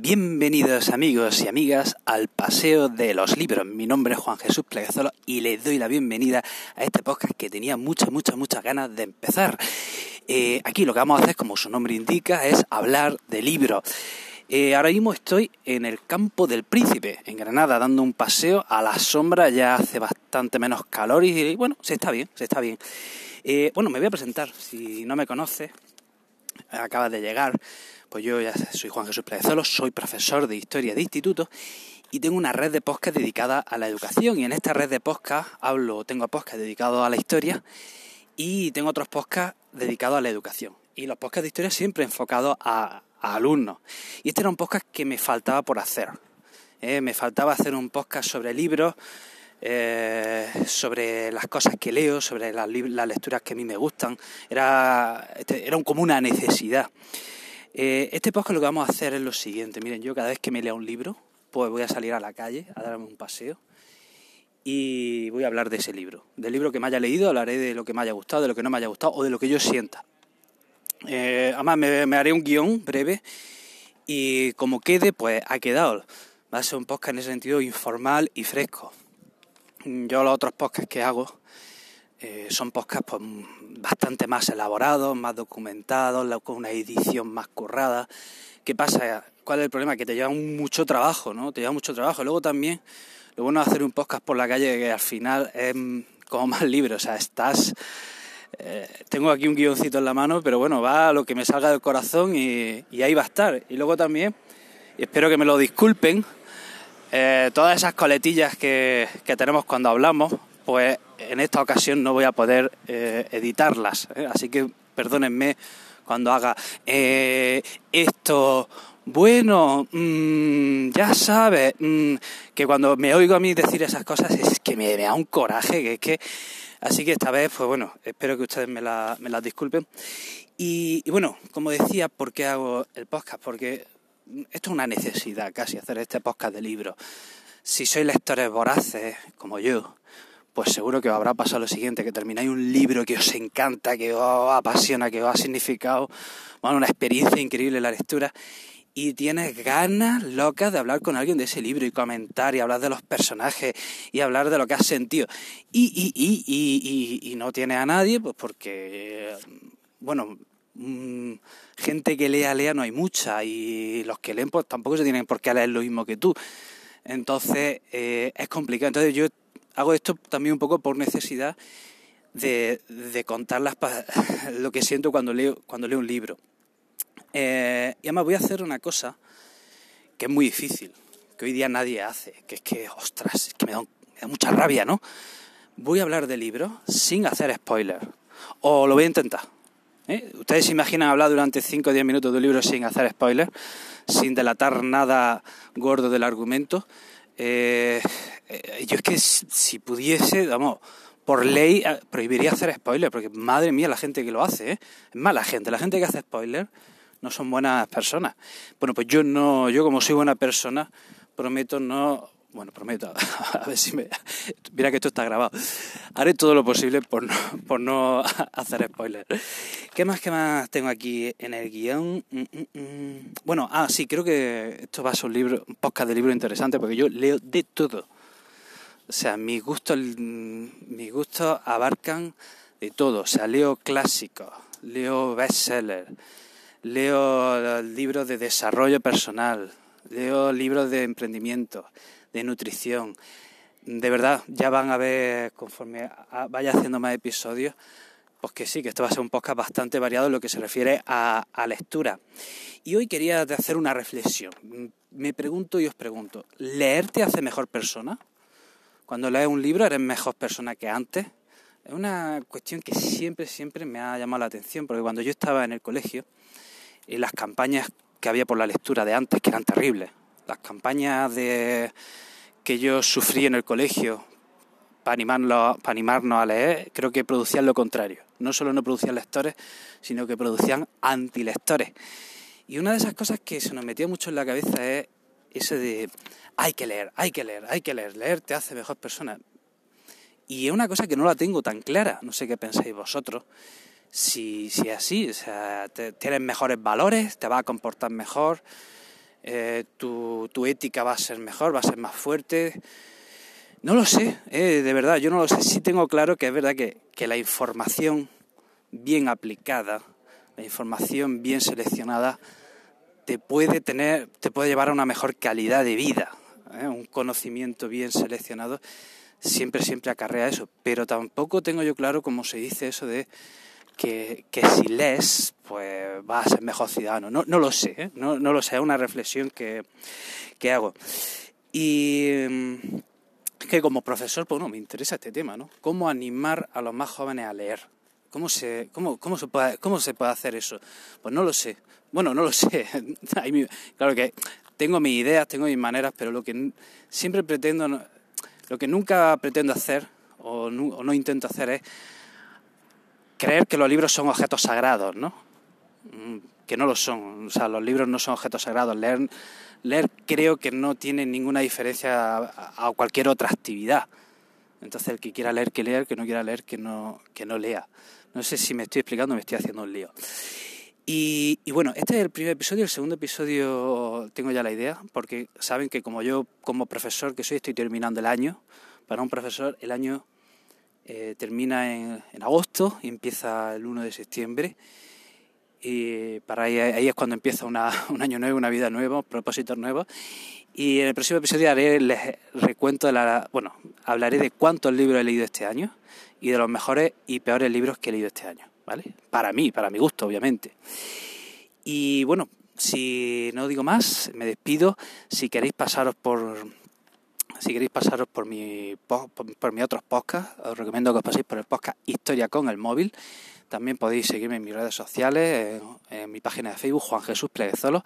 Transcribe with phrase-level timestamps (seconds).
[0.00, 3.66] Bienvenidos amigos y amigas al Paseo de los Libros.
[3.66, 6.44] Mi nombre es Juan Jesús Pleguezolo y les doy la bienvenida
[6.76, 9.58] a este podcast que tenía muchas, muchas, muchas ganas de empezar.
[10.28, 13.82] Eh, aquí lo que vamos a hacer, como su nombre indica, es hablar de libros.
[14.48, 18.80] Eh, ahora mismo estoy en el campo del Príncipe, en Granada, dando un paseo a
[18.82, 22.78] la sombra, ya hace bastante menos calor y, bueno, se está bien, se está bien.
[23.42, 25.72] Eh, bueno, me voy a presentar, si no me conoces,
[26.70, 27.58] acabas de llegar,
[28.08, 31.50] pues yo ya soy Juan Jesús Plezolo, soy profesor de historia de instituto
[32.10, 35.00] y tengo una red de podcast dedicada a la educación y en esta red de
[35.00, 37.62] podcast hablo, tengo podcast dedicados a la historia
[38.36, 40.74] y tengo otros podcasts dedicados a la educación.
[40.94, 43.78] Y los podcasts de historia siempre enfocados a, alumnos.
[44.22, 46.08] Y este era un podcast que me faltaba por hacer.
[46.80, 47.00] ¿eh?
[47.00, 48.94] Me faltaba hacer un podcast sobre libros,
[49.60, 54.16] eh, sobre las cosas que leo, sobre las, lecturas que a mí me gustan.
[54.48, 56.88] Era, este, era como una necesidad.
[57.74, 59.80] Eh, este podcast lo que vamos a hacer es lo siguiente.
[59.80, 61.16] Miren, yo cada vez que me lea un libro,
[61.50, 63.58] pues voy a salir a la calle a darme un paseo
[64.64, 66.24] y voy a hablar de ese libro.
[66.36, 68.54] Del libro que me haya leído, hablaré de lo que me haya gustado, de lo
[68.54, 70.04] que no me haya gustado o de lo que yo sienta.
[71.06, 73.22] Eh, además, me, haré un guion breve
[74.06, 76.04] y como quede, pues ha quedado.
[76.52, 78.92] Va a ser un podcast en ese sentido informal y fresco.
[79.84, 81.38] Yo los otros podcasts que hago
[82.20, 83.22] eh, son podcasts pues,
[83.78, 88.08] bastante más elaborados, más documentados, con una edición más currada.
[88.64, 89.24] ¿Qué pasa?
[89.44, 89.96] ¿Cuál es el problema?
[89.96, 91.52] Que te lleva mucho trabajo, ¿no?
[91.52, 92.24] Te lleva mucho trabajo.
[92.24, 92.80] Luego también,
[93.36, 95.74] lo bueno de hacer un podcast por la calle que al final es
[96.28, 97.74] como más libre, o sea, estás...
[98.58, 101.44] Eh, tengo aquí un guioncito en la mano, pero bueno, va a lo que me
[101.44, 103.62] salga del corazón y, ahí va a estar.
[103.68, 104.34] Y luego también,
[104.96, 106.24] espero que me lo disculpen,
[107.12, 112.24] eh, todas esas coletillas que, que tenemos cuando hablamos, pues en esta ocasión no voy
[112.24, 114.08] a poder eh, editarlas.
[114.14, 114.26] ¿eh?
[114.32, 115.56] Así que perdónenme
[116.04, 118.68] cuando haga eh, esto.
[119.04, 122.16] Bueno, mm, ya sabes mm,
[122.54, 125.82] que cuando me oigo a mí decir esas cosas es que me, da un coraje,
[125.82, 126.20] que es que...
[126.80, 129.84] Así que esta vez, pues bueno, espero que ustedes me, la, me las disculpen.
[130.56, 133.42] Y, y, bueno, como decía, ¿por qué hago el podcast?
[133.42, 133.84] Porque
[134.52, 136.94] esto es una necesidad casi, hacer este podcast de libros.
[137.62, 139.96] Si sois lectores voraces, como yo,
[140.58, 144.12] pues seguro que habrá pasado lo siguiente, que termináis un libro que os encanta, que
[144.12, 146.10] os apasiona, que os ha significado
[146.60, 148.34] bueno, una experiencia increíble la lectura
[148.92, 152.80] y tienes ganas locas de hablar con alguien de ese libro y comentar y hablar
[152.80, 153.72] de los personajes
[154.10, 155.28] y hablar de lo que has sentido.
[155.70, 159.36] Y, y, y, y, y no tienes a nadie, pues porque,
[160.00, 160.38] bueno,
[160.74, 161.34] mm,
[161.76, 165.24] gente que lea, lea no hay mucha y los que leen pues tampoco se tienen
[165.24, 166.34] por qué leer lo mismo que tú.
[167.04, 168.88] Entonces eh, es complicado.
[168.88, 169.28] Entonces yo
[169.78, 171.56] hago esto también un poco por necesidad
[172.34, 172.80] de,
[173.24, 173.62] contar
[174.58, 176.36] lo que siento cuando leo, cuando leo un libro.
[177.32, 179.16] Eh, y además voy a hacer una cosa
[180.16, 180.90] que es muy difícil,
[181.38, 183.82] que hoy día nadie hace, que es que, ostras, es que me da,
[184.26, 185.00] mucha rabia, ¿no?
[185.76, 188.00] Voy a hablar de libros sin hacer spoiler.
[188.62, 189.42] O lo voy a intentar.
[190.08, 190.32] ¿eh?
[190.40, 193.48] ¿Ustedes se imaginan hablar durante 5 o 10 minutos de un libro sin hacer spoiler?
[194.08, 195.44] Sin delatar nada
[195.76, 196.88] gordo del argumento.
[197.36, 198.02] Eh,
[198.48, 200.78] eh, yo es que si pudiese, vamos,
[201.24, 204.78] por ley eh, prohibiría hacer spoiler, porque madre mía la gente que lo hace, ¿eh?
[205.10, 206.68] es mala gente, la gente que hace spoiler
[207.20, 208.36] no son buenas personas.
[208.80, 210.90] Bueno, pues yo no, yo como soy buena persona,
[211.34, 213.12] prometo no bueno, prometo,
[213.52, 214.08] a ver si me...
[214.72, 215.50] Mira que esto está grabado.
[216.14, 217.34] Haré todo lo posible por no,
[217.66, 218.22] por no
[218.52, 219.26] hacer spoilers.
[219.94, 222.24] ¿Qué más, qué más tengo aquí en el guion?
[222.30, 223.34] Mm, mm, mm.
[223.44, 226.32] Bueno, ah, sí, creo que esto va a ser un libro, un podcast de libro
[226.32, 228.08] interesante porque yo leo de todo.
[229.08, 232.34] O sea, mis gustos, mis gustos abarcan
[232.80, 233.20] de todo.
[233.20, 234.52] O sea, leo clásicos,
[234.82, 236.10] leo bestsellers,
[236.82, 239.72] leo libros de desarrollo personal,
[240.10, 241.86] leo libros de emprendimiento
[242.34, 243.16] de nutrición.
[243.82, 246.10] De verdad, ya van a ver conforme
[246.50, 247.74] vaya haciendo más episodios,
[248.42, 250.50] pues que sí, que esto va a ser un podcast bastante variado en lo que
[250.50, 252.20] se refiere a, lectura.
[252.84, 254.52] Y hoy quería hacer una reflexión.
[255.10, 258.18] Me pregunto y os pregunto, ¿leer te hace mejor persona?
[259.08, 261.24] Cuando lees un libro eres mejor persona que antes.
[261.82, 265.64] Es una cuestión que siempre, siempre me ha llamado la atención, porque cuando yo estaba
[265.64, 266.26] en el colegio,
[267.06, 267.90] y las campañas
[268.20, 270.10] que había por la lectura de antes, que eran terribles,
[270.46, 271.90] las campañas de,
[272.62, 274.22] que yo sufrí en el colegio
[275.04, 278.24] para, animarlo, para animarnos a leer, creo que producían lo contrario.
[278.40, 279.54] No solo no producían lectores,
[280.02, 281.94] sino que producían antilectores.
[282.66, 285.08] Y una de esas cosas que se nos metía mucho en la cabeza es
[285.52, 286.10] ese de
[286.56, 289.38] hay que leer, hay que leer, hay que leer, leer te hace mejor persona.
[290.48, 293.44] Y es una cosa que no la tengo tan clara, no sé qué pensáis vosotros.
[294.10, 298.62] Si, si así, o sea, tienes mejores valores, te vas a comportar mejor,
[299.42, 302.80] eh, tu, tu, ética va a ser mejor, va a ser más fuerte.
[303.82, 305.62] No lo sé, eh, de verdad, yo no lo sé.
[305.62, 308.28] Sí tengo claro que es verdad que, que la información
[308.90, 310.02] bien aplicada,
[310.56, 312.40] la información bien seleccionada,
[313.28, 316.30] te puede tener, te puede llevar a una mejor calidad de vida.
[316.80, 316.86] ¿eh?
[316.86, 318.80] Un conocimiento bien seleccionado
[319.38, 320.70] siempre, siempre acarrea eso.
[320.82, 323.28] Pero tampoco tengo yo claro cómo se dice eso de
[323.98, 327.30] que, si lees, pues vas a ser mejor ciudadano.
[327.30, 328.10] No, no lo sé, ¿eh?
[328.14, 329.82] no, no, lo sé, es una reflexión que,
[330.58, 330.94] que hago.
[331.70, 332.76] Y mm,
[333.68, 335.68] que como profesor, pues no, me interesa este tema, ¿no?
[335.82, 337.88] Cómo animar a los más jóvenes a leer.
[338.30, 340.80] ¿Cómo se, cómo, cómo se, puede, ¿Cómo se puede hacer eso?
[341.22, 341.76] Pues no lo sé.
[342.12, 342.86] Bueno, no lo sé.
[343.96, 344.34] claro que
[344.76, 346.72] tengo mis ideas, tengo mis maneras, pero lo que
[347.08, 347.88] siempre pretendo,
[348.68, 350.06] lo que nunca pretendo hacer
[350.38, 351.82] o no intento hacer es
[353.38, 355.32] creer que los libros son objetos sagrados, ¿no?
[356.12, 357.46] Mm, que no lo son.
[357.46, 358.94] O sea, los libros no son objetos sagrados.
[358.96, 359.30] Leer,
[359.82, 364.06] leer creo que no tiene ninguna diferencia a, cualquier otra actividad.
[364.82, 367.46] Entonces, el que quiera leer, que lea, el que no quiera leer, que no, que
[367.46, 367.88] no lea.
[368.38, 370.12] No sé si me estoy explicando, me estoy haciendo un lío.
[371.04, 375.02] Y, y, bueno, este es el primer episodio, el segundo episodio tengo ya la idea,
[375.12, 378.62] porque saben que como yo, como profesor que soy, estoy terminando el año.
[379.08, 380.24] Para un profesor, el año
[381.04, 384.76] eh, termina en, agosto y empieza el 1 de septiembre.
[385.80, 389.76] Y para ahí, ahí es cuando empieza una, un año nuevo, una vida nueva, propósitos
[389.76, 390.06] nuevos.
[390.72, 393.74] Y en el próximo episodio haré les recuento de la, bueno,
[394.08, 395.94] hablaré de cuántos libros he leído este año
[396.40, 399.04] y de los mejores y peores libros que he leído este año, ¿vale?
[399.30, 400.72] Para mí, para mi gusto, obviamente.
[401.84, 404.96] Y bueno, si no digo más, me despido.
[405.28, 406.56] Si queréis pasaros por,
[407.58, 411.58] si queréis pasaros por mi, por, mi otros podcasts, os recomiendo que os paséis por
[411.58, 413.12] el podcast Historia con el móvil.
[413.68, 418.02] También podéis seguirme en mis redes sociales, en, mi página de Facebook, Juan Jesús Pleguezolo,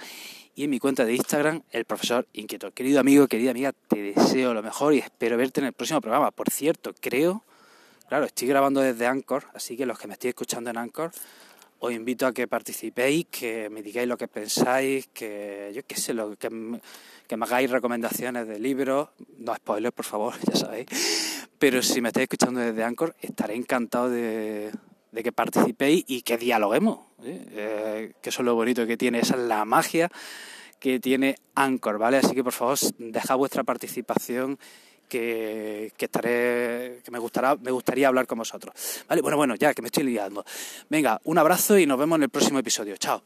[0.54, 2.72] y en mi cuenta de Instagram, El Profesor Inquieto.
[2.72, 6.30] Querido amigo, querida amiga, te deseo lo mejor y espero verte en el próximo programa.
[6.30, 7.42] Por cierto, creo,
[8.08, 11.10] claro, estoy grabando desde Anchor, así que los que me estéis escuchando en Anchor,
[11.78, 16.12] os invito a que participéis, que me digáis lo que pensáis, que yo qué sé,
[16.12, 16.48] lo que,
[17.26, 19.08] que me hagáis recomendaciones de libros,
[19.38, 20.86] no spoilers por favor, ya sabéis,
[21.58, 24.70] pero si me estáis escuchando desde Anchor, estaré encantado de,
[25.20, 27.46] que participéis y que dialoguemos, ¿eh?
[27.50, 30.10] Eh, que eso es lo bonito que tiene, esa es la magia
[30.80, 32.16] que tiene Anchor, ¿vale?
[32.16, 34.58] Así que por favor, dejad vuestra participación
[35.08, 38.74] que, estaré, que me gustará, me gustaría hablar con vosotros.
[39.08, 40.44] Vale, bueno, bueno, ya que me estoy liando.
[40.88, 42.96] Venga, un abrazo y nos vemos en el próximo episodio.
[42.96, 43.22] Chao.